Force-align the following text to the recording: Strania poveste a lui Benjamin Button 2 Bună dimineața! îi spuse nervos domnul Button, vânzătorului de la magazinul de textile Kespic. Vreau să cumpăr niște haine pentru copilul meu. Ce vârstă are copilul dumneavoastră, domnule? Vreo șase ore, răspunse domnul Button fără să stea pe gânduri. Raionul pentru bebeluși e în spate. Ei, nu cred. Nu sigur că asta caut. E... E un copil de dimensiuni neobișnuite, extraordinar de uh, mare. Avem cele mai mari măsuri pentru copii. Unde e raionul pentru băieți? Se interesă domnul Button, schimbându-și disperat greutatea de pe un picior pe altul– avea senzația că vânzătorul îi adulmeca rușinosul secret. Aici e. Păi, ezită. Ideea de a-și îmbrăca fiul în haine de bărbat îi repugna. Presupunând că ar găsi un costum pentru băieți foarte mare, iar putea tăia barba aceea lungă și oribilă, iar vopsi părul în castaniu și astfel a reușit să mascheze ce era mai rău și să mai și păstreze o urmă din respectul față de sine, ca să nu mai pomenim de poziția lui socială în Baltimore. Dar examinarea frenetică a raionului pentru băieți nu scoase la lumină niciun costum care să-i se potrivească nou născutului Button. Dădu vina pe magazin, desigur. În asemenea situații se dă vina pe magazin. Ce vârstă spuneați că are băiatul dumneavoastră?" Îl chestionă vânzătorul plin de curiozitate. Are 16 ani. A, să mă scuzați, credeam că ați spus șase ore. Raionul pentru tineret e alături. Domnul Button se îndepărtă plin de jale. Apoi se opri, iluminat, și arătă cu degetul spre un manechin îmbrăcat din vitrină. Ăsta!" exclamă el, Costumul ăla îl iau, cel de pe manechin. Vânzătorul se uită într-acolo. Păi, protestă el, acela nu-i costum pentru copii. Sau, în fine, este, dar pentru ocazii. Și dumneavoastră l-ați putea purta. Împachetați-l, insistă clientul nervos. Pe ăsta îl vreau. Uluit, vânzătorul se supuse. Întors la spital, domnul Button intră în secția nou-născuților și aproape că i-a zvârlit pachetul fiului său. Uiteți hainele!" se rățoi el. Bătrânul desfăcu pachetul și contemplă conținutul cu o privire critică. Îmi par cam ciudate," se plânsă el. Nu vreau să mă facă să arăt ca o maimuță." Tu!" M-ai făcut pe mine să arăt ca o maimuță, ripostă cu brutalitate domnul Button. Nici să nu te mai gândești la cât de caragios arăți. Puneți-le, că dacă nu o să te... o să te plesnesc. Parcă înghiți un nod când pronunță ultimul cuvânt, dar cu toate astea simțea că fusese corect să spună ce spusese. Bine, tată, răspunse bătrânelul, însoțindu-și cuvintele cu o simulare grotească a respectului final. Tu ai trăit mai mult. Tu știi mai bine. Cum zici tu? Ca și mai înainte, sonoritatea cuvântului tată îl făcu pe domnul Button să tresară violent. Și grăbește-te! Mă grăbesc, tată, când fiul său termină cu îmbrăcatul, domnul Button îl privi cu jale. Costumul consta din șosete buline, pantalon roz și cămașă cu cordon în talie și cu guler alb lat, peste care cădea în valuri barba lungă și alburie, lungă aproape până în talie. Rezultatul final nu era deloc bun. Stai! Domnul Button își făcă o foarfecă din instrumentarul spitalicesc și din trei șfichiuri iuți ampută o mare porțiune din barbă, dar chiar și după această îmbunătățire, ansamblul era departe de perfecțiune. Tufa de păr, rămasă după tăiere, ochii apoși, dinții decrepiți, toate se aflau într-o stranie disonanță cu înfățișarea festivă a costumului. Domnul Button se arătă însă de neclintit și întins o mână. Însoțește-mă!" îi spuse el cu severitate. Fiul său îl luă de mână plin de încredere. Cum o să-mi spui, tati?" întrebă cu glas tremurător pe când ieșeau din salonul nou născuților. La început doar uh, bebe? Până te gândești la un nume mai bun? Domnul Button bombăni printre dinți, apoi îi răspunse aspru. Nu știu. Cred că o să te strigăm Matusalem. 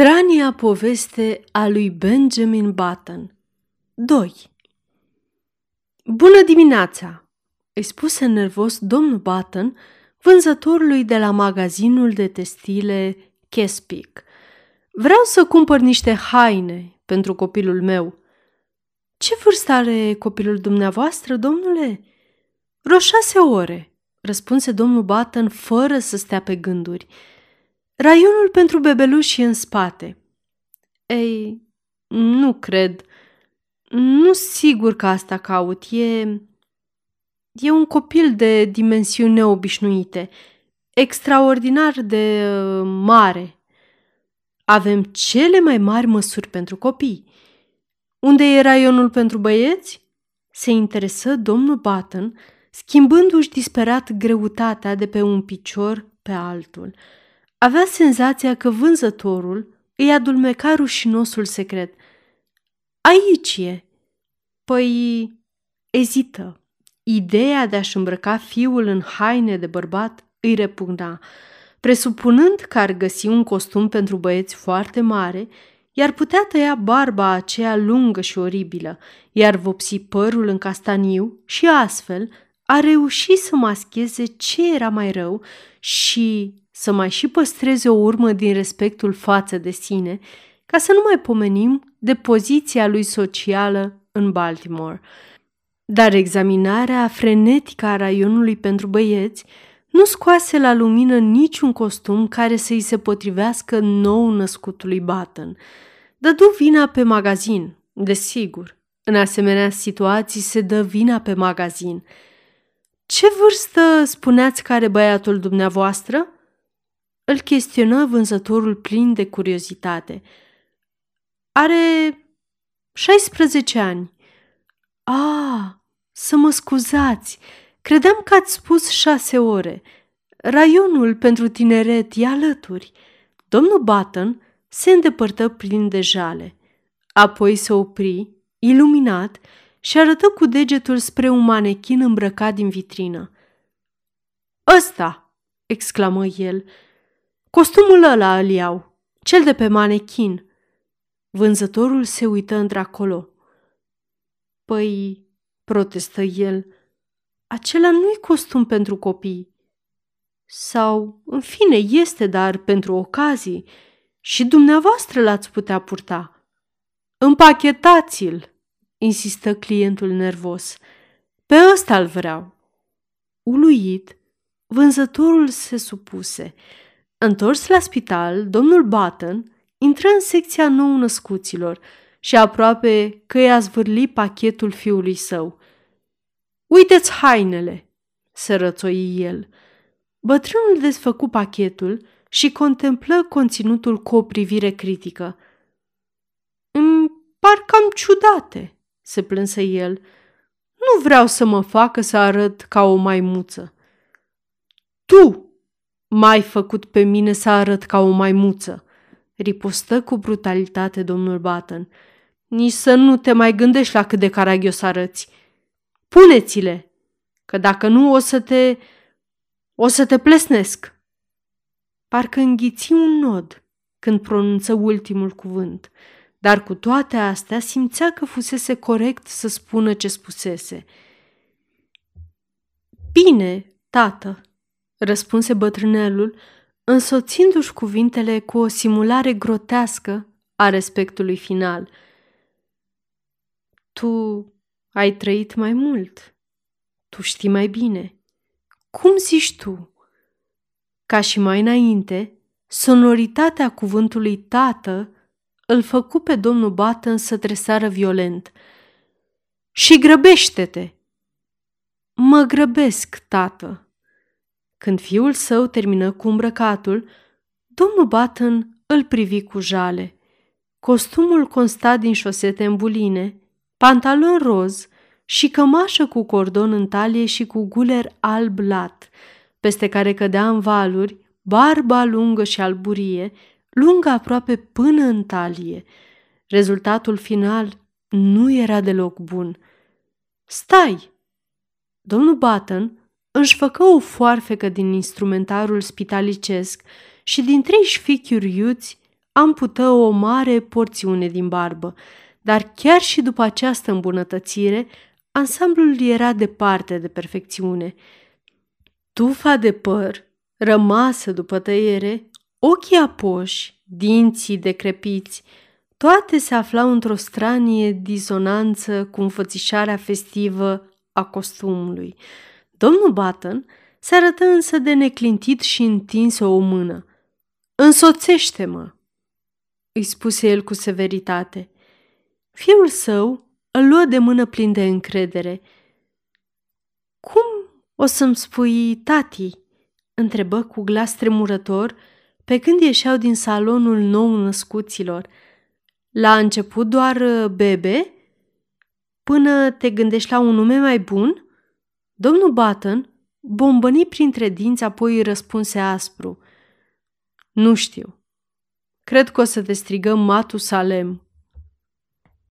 Strania 0.00 0.52
poveste 0.52 1.40
a 1.52 1.68
lui 1.68 1.90
Benjamin 1.90 2.72
Button 2.72 3.36
2 3.94 4.34
Bună 6.04 6.42
dimineața! 6.46 7.28
îi 7.72 7.82
spuse 7.82 8.26
nervos 8.26 8.78
domnul 8.78 9.18
Button, 9.18 9.76
vânzătorului 10.22 11.04
de 11.04 11.18
la 11.18 11.30
magazinul 11.30 12.10
de 12.10 12.28
textile 12.28 13.16
Kespic. 13.48 14.22
Vreau 14.92 15.20
să 15.24 15.44
cumpăr 15.44 15.80
niște 15.80 16.14
haine 16.14 17.00
pentru 17.04 17.34
copilul 17.34 17.82
meu. 17.82 18.18
Ce 19.16 19.38
vârstă 19.44 19.72
are 19.72 20.14
copilul 20.14 20.58
dumneavoastră, 20.58 21.36
domnule? 21.36 22.04
Vreo 22.80 22.98
șase 22.98 23.38
ore, 23.38 23.92
răspunse 24.20 24.72
domnul 24.72 25.02
Button 25.02 25.48
fără 25.48 25.98
să 25.98 26.16
stea 26.16 26.40
pe 26.40 26.56
gânduri. 26.56 27.06
Raionul 28.02 28.48
pentru 28.52 28.78
bebeluși 28.78 29.40
e 29.40 29.44
în 29.44 29.52
spate. 29.52 30.16
Ei, 31.06 31.62
nu 32.06 32.54
cred. 32.54 33.02
Nu 33.90 34.32
sigur 34.32 34.96
că 34.96 35.06
asta 35.06 35.38
caut. 35.38 35.84
E... 35.90 36.20
E 37.52 37.70
un 37.70 37.84
copil 37.84 38.34
de 38.36 38.64
dimensiuni 38.64 39.32
neobișnuite, 39.32 40.30
extraordinar 40.90 41.92
de 42.02 42.48
uh, 42.48 42.82
mare. 42.84 43.58
Avem 44.64 45.02
cele 45.02 45.60
mai 45.60 45.78
mari 45.78 46.06
măsuri 46.06 46.48
pentru 46.48 46.76
copii. 46.76 47.24
Unde 48.18 48.44
e 48.44 48.60
raionul 48.60 49.10
pentru 49.10 49.38
băieți? 49.38 50.02
Se 50.50 50.70
interesă 50.70 51.36
domnul 51.36 51.76
Button, 51.76 52.38
schimbându-și 52.70 53.48
disperat 53.48 54.12
greutatea 54.12 54.94
de 54.94 55.06
pe 55.06 55.22
un 55.22 55.42
picior 55.42 56.06
pe 56.22 56.32
altul– 56.32 56.94
avea 57.62 57.84
senzația 57.86 58.54
că 58.54 58.70
vânzătorul 58.70 59.74
îi 59.96 60.12
adulmeca 60.12 60.74
rușinosul 60.74 61.44
secret. 61.44 61.94
Aici 63.00 63.56
e. 63.56 63.84
Păi, 64.64 65.32
ezită. 65.90 66.60
Ideea 67.02 67.66
de 67.66 67.76
a-și 67.76 67.96
îmbrăca 67.96 68.36
fiul 68.36 68.86
în 68.86 69.00
haine 69.00 69.56
de 69.56 69.66
bărbat 69.66 70.24
îi 70.40 70.54
repugna. 70.54 71.20
Presupunând 71.80 72.60
că 72.60 72.78
ar 72.78 72.92
găsi 72.92 73.26
un 73.26 73.42
costum 73.42 73.88
pentru 73.88 74.16
băieți 74.16 74.54
foarte 74.54 75.00
mare, 75.00 75.48
iar 75.92 76.12
putea 76.12 76.46
tăia 76.48 76.74
barba 76.74 77.30
aceea 77.30 77.76
lungă 77.76 78.20
și 78.20 78.38
oribilă, 78.38 78.98
iar 79.32 79.56
vopsi 79.56 79.98
părul 79.98 80.48
în 80.48 80.58
castaniu 80.58 81.38
și 81.44 81.66
astfel 81.66 82.30
a 82.64 82.80
reușit 82.80 83.38
să 83.38 83.56
mascheze 83.56 84.24
ce 84.24 84.74
era 84.74 84.88
mai 84.88 85.10
rău 85.10 85.42
și 85.78 86.54
să 86.80 86.92
mai 86.92 87.10
și 87.10 87.28
păstreze 87.28 87.88
o 87.88 87.94
urmă 87.94 88.32
din 88.32 88.52
respectul 88.52 89.12
față 89.12 89.58
de 89.58 89.70
sine, 89.70 90.18
ca 90.66 90.78
să 90.78 90.92
nu 90.92 91.00
mai 91.04 91.18
pomenim 91.18 91.94
de 91.98 92.14
poziția 92.14 92.86
lui 92.86 93.02
socială 93.02 94.00
în 94.12 94.32
Baltimore. 94.32 95.00
Dar 95.84 96.14
examinarea 96.14 97.08
frenetică 97.08 97.86
a 97.86 97.96
raionului 97.96 98.56
pentru 98.56 98.86
băieți 98.86 99.44
nu 99.90 100.04
scoase 100.04 100.58
la 100.58 100.74
lumină 100.74 101.18
niciun 101.18 101.72
costum 101.72 102.28
care 102.28 102.56
să-i 102.56 102.80
se 102.80 102.98
potrivească 102.98 103.78
nou 103.78 104.30
născutului 104.30 105.00
Button. 105.00 105.56
Dădu 106.18 106.54
vina 106.58 106.86
pe 106.86 107.02
magazin, 107.02 107.76
desigur. 107.92 108.76
În 109.04 109.14
asemenea 109.14 109.70
situații 109.70 110.40
se 110.40 110.60
dă 110.60 110.82
vina 110.82 111.20
pe 111.20 111.34
magazin. 111.34 112.04
Ce 113.06 113.26
vârstă 113.40 114.04
spuneați 114.04 114.62
că 114.62 114.72
are 114.72 114.88
băiatul 114.88 115.38
dumneavoastră?" 115.38 116.34
Îl 117.24 117.40
chestionă 117.40 118.06
vânzătorul 118.06 118.74
plin 118.74 119.12
de 119.12 119.26
curiozitate. 119.26 120.22
Are 121.52 122.14
16 122.92 123.78
ani. 123.78 124.12
A, 125.04 125.84
să 126.12 126.36
mă 126.36 126.50
scuzați, 126.50 127.38
credeam 127.82 128.20
că 128.24 128.34
ați 128.34 128.52
spus 128.52 128.88
șase 128.88 129.38
ore. 129.38 129.82
Raionul 130.36 131.14
pentru 131.14 131.48
tineret 131.48 132.12
e 132.14 132.26
alături. 132.26 132.92
Domnul 133.48 133.82
Button 133.82 134.42
se 134.68 134.90
îndepărtă 134.90 135.48
plin 135.48 135.88
de 135.88 136.00
jale. 136.00 136.56
Apoi 137.12 137.56
se 137.56 137.72
opri, 137.72 138.28
iluminat, 138.58 139.40
și 139.80 139.98
arătă 139.98 140.28
cu 140.28 140.46
degetul 140.46 140.98
spre 140.98 141.28
un 141.28 141.44
manechin 141.44 142.00
îmbrăcat 142.00 142.54
din 142.54 142.68
vitrină. 142.68 143.30
Ăsta!" 144.76 145.34
exclamă 145.66 146.26
el, 146.26 146.64
Costumul 147.50 148.02
ăla 148.02 148.38
îl 148.38 148.48
iau, 148.48 148.98
cel 149.22 149.44
de 149.44 149.54
pe 149.54 149.68
manechin. 149.68 150.50
Vânzătorul 151.30 152.04
se 152.04 152.26
uită 152.26 152.54
într-acolo. 152.54 153.28
Păi, 154.64 155.26
protestă 155.64 156.22
el, 156.22 156.66
acela 157.46 157.90
nu-i 157.90 158.16
costum 158.20 158.64
pentru 158.64 158.96
copii. 158.96 159.54
Sau, 160.46 161.22
în 161.24 161.40
fine, 161.40 161.76
este, 161.76 162.26
dar 162.26 162.56
pentru 162.56 162.94
ocazii. 162.94 163.64
Și 164.20 164.44
dumneavoastră 164.44 165.22
l-ați 165.22 165.50
putea 165.50 165.78
purta. 165.78 166.44
Împachetați-l, 167.18 168.52
insistă 168.98 169.54
clientul 169.54 170.08
nervos. 170.08 170.76
Pe 171.46 171.56
ăsta 171.72 171.98
îl 171.98 172.06
vreau. 172.06 172.54
Uluit, 173.42 174.16
vânzătorul 174.66 175.48
se 175.48 175.76
supuse. 175.76 176.54
Întors 177.22 177.66
la 177.66 177.78
spital, 177.78 178.48
domnul 178.48 178.82
Button 178.82 179.52
intră 179.78 180.08
în 180.08 180.20
secția 180.20 180.68
nou-născuților 180.68 181.80
și 182.20 182.36
aproape 182.36 183.22
că 183.26 183.38
i-a 183.38 183.58
zvârlit 183.58 184.14
pachetul 184.14 184.70
fiului 184.70 185.14
său. 185.14 185.58
Uiteți 186.66 187.10
hainele!" 187.10 187.88
se 188.32 188.54
rățoi 188.54 189.16
el. 189.16 189.48
Bătrânul 190.20 190.80
desfăcu 190.80 191.28
pachetul 191.28 192.06
și 192.28 192.52
contemplă 192.52 193.24
conținutul 193.28 193.98
cu 193.98 194.16
o 194.16 194.22
privire 194.22 194.70
critică. 194.70 195.36
Îmi 196.70 197.08
par 197.38 197.64
cam 197.66 197.90
ciudate," 197.94 198.76
se 199.02 199.22
plânsă 199.22 199.60
el. 199.60 200.00
Nu 200.74 201.02
vreau 201.02 201.26
să 201.26 201.44
mă 201.44 201.60
facă 201.60 202.00
să 202.00 202.16
arăt 202.16 202.60
ca 202.60 202.82
o 202.82 202.94
maimuță." 202.94 203.74
Tu!" 205.04 205.49
M-ai 206.12 206.42
făcut 206.42 206.84
pe 206.84 207.02
mine 207.02 207.32
să 207.32 207.50
arăt 207.50 207.82
ca 207.82 207.98
o 207.98 208.10
maimuță, 208.10 208.84
ripostă 209.34 210.02
cu 210.02 210.16
brutalitate 210.16 211.02
domnul 211.02 211.38
Button. 211.38 211.88
Nici 212.46 212.72
să 212.72 212.94
nu 212.94 213.16
te 213.16 213.32
mai 213.32 213.54
gândești 213.54 213.94
la 213.94 214.04
cât 214.04 214.18
de 214.18 214.28
caragios 214.30 214.82
arăți. 214.82 215.28
Puneți-le, 216.08 216.90
că 217.44 217.58
dacă 217.58 217.88
nu 217.88 218.12
o 218.12 218.18
să 218.18 218.40
te... 218.40 218.78
o 219.74 219.86
să 219.86 220.06
te 220.06 220.18
plesnesc. 220.18 220.94
Parcă 222.08 222.40
înghiți 222.40 222.92
un 222.92 223.18
nod 223.18 223.62
când 223.98 224.20
pronunță 224.20 224.72
ultimul 224.72 225.30
cuvânt, 225.30 225.90
dar 226.38 226.62
cu 226.62 226.74
toate 226.74 227.16
astea 227.16 227.60
simțea 227.60 228.12
că 228.12 228.24
fusese 228.24 228.74
corect 228.74 229.26
să 229.26 229.48
spună 229.48 229.92
ce 229.92 230.08
spusese. 230.08 230.84
Bine, 233.12 233.72
tată, 233.90 234.40
răspunse 235.04 235.54
bătrânelul, 235.54 236.36
însoțindu-și 236.84 237.72
cuvintele 237.72 238.40
cu 238.40 238.58
o 238.58 238.66
simulare 238.66 239.32
grotească 239.32 240.26
a 240.56 240.68
respectului 240.68 241.36
final. 241.36 241.90
Tu 243.92 244.44
ai 244.92 245.16
trăit 245.16 245.54
mai 245.54 245.72
mult. 245.72 246.34
Tu 247.08 247.22
știi 247.22 247.48
mai 247.48 247.66
bine. 247.66 248.14
Cum 248.90 249.16
zici 249.16 249.56
tu? 249.56 249.94
Ca 251.06 251.20
și 251.20 251.38
mai 251.40 251.60
înainte, 251.60 252.38
sonoritatea 252.66 253.70
cuvântului 253.70 254.36
tată 254.38 255.14
îl 255.66 255.82
făcu 255.82 256.18
pe 256.18 256.36
domnul 256.36 256.70
Button 256.70 257.16
să 257.16 257.38
tresară 257.38 257.88
violent. 257.88 258.52
Și 259.70 259.98
grăbește-te! 259.98 260.90
Mă 262.14 262.42
grăbesc, 262.42 263.24
tată, 263.28 263.89
când 264.80 265.00
fiul 265.00 265.32
său 265.32 265.66
termină 265.66 266.12
cu 266.12 266.28
îmbrăcatul, 266.28 267.08
domnul 267.66 268.06
Button 268.06 268.78
îl 268.86 269.04
privi 269.04 269.42
cu 269.42 269.58
jale. 269.58 270.18
Costumul 270.78 271.46
consta 271.46 271.96
din 271.96 272.12
șosete 272.12 272.68
buline, 272.68 273.40
pantalon 273.76 274.38
roz 274.38 274.88
și 275.24 275.50
cămașă 275.50 276.06
cu 276.06 276.22
cordon 276.24 276.72
în 276.72 276.86
talie 276.86 277.24
și 277.24 277.46
cu 277.46 277.64
guler 277.64 278.12
alb 278.20 278.58
lat, 278.58 279.10
peste 279.60 279.88
care 279.88 280.14
cădea 280.14 280.48
în 280.48 280.60
valuri 280.60 281.16
barba 281.42 282.04
lungă 282.04 282.44
și 282.44 282.60
alburie, 282.60 283.32
lungă 283.68 284.08
aproape 284.08 284.56
până 284.56 285.02
în 285.02 285.24
talie. 285.24 285.84
Rezultatul 286.46 287.16
final 287.16 287.78
nu 288.08 288.52
era 288.52 288.80
deloc 288.80 289.18
bun. 289.18 289.58
Stai! 290.44 291.10
Domnul 292.00 292.34
Button 292.34 292.99
își 293.30 293.56
făcă 293.56 293.82
o 293.82 293.98
foarfecă 293.98 294.68
din 294.68 294.92
instrumentarul 294.92 295.80
spitalicesc 295.80 296.82
și 297.22 297.42
din 297.42 297.62
trei 297.62 297.82
șfichiuri 297.82 298.56
iuți 298.56 298.98
ampută 299.32 299.88
o 299.88 300.10
mare 300.10 300.60
porțiune 300.60 301.28
din 301.28 301.48
barbă, 301.48 301.94
dar 302.40 302.72
chiar 302.74 303.00
și 303.00 303.22
după 303.22 303.42
această 303.42 303.90
îmbunătățire, 303.90 304.86
ansamblul 305.32 306.00
era 306.00 306.32
departe 306.32 306.98
de 306.98 307.08
perfecțiune. 307.08 307.94
Tufa 309.12 309.56
de 309.56 309.72
păr, 309.72 310.24
rămasă 310.56 311.32
după 311.32 311.58
tăiere, 311.58 312.30
ochii 312.58 312.96
apoși, 312.96 313.80
dinții 313.84 314.58
decrepiți, 314.58 315.42
toate 315.96 316.38
se 316.38 316.54
aflau 316.54 316.92
într-o 316.92 317.14
stranie 317.14 317.92
disonanță 317.92 319.04
cu 319.04 319.20
înfățișarea 319.20 319.96
festivă 319.96 320.88
a 321.12 321.24
costumului. 321.24 322.14
Domnul 322.80 323.12
Button 323.12 323.66
se 323.98 324.14
arătă 324.14 324.44
însă 324.44 324.78
de 324.78 324.92
neclintit 324.92 325.60
și 325.60 325.82
întins 325.82 326.38
o 326.38 326.58
mână. 326.58 327.06
Însoțește-mă!" 327.74 328.92
îi 329.92 330.02
spuse 330.02 330.48
el 330.48 330.62
cu 330.62 330.74
severitate. 330.74 331.70
Fiul 332.50 332.88
său 332.88 333.48
îl 333.70 333.88
luă 333.88 334.04
de 334.04 334.18
mână 334.18 334.46
plin 334.46 334.72
de 334.72 334.84
încredere. 334.84 335.60
Cum 337.20 337.42
o 337.94 338.06
să-mi 338.06 338.36
spui, 338.36 338.96
tati?" 338.96 339.50
întrebă 340.14 340.62
cu 340.62 340.82
glas 340.82 341.16
tremurător 341.16 341.94
pe 342.44 342.58
când 342.58 342.80
ieșeau 342.80 343.16
din 343.16 343.34
salonul 343.34 343.98
nou 343.98 344.36
născuților. 344.36 345.28
La 346.10 346.36
început 346.38 346.86
doar 346.86 347.16
uh, 347.16 347.46
bebe? 347.46 348.12
Până 349.22 349.70
te 349.70 349.90
gândești 349.90 350.30
la 350.30 350.38
un 350.38 350.54
nume 350.54 350.78
mai 350.78 350.98
bun? 350.98 351.44
Domnul 352.20 352.52
Button 352.52 353.14
bombăni 353.40 354.06
printre 354.06 354.48
dinți, 354.48 354.84
apoi 354.84 355.16
îi 355.16 355.22
răspunse 355.22 355.78
aspru. 355.78 356.38
Nu 357.52 357.74
știu. 357.74 358.24
Cred 359.04 359.30
că 359.30 359.40
o 359.40 359.44
să 359.44 359.62
te 359.62 359.72
strigăm 359.72 360.18
Matusalem. 360.18 361.29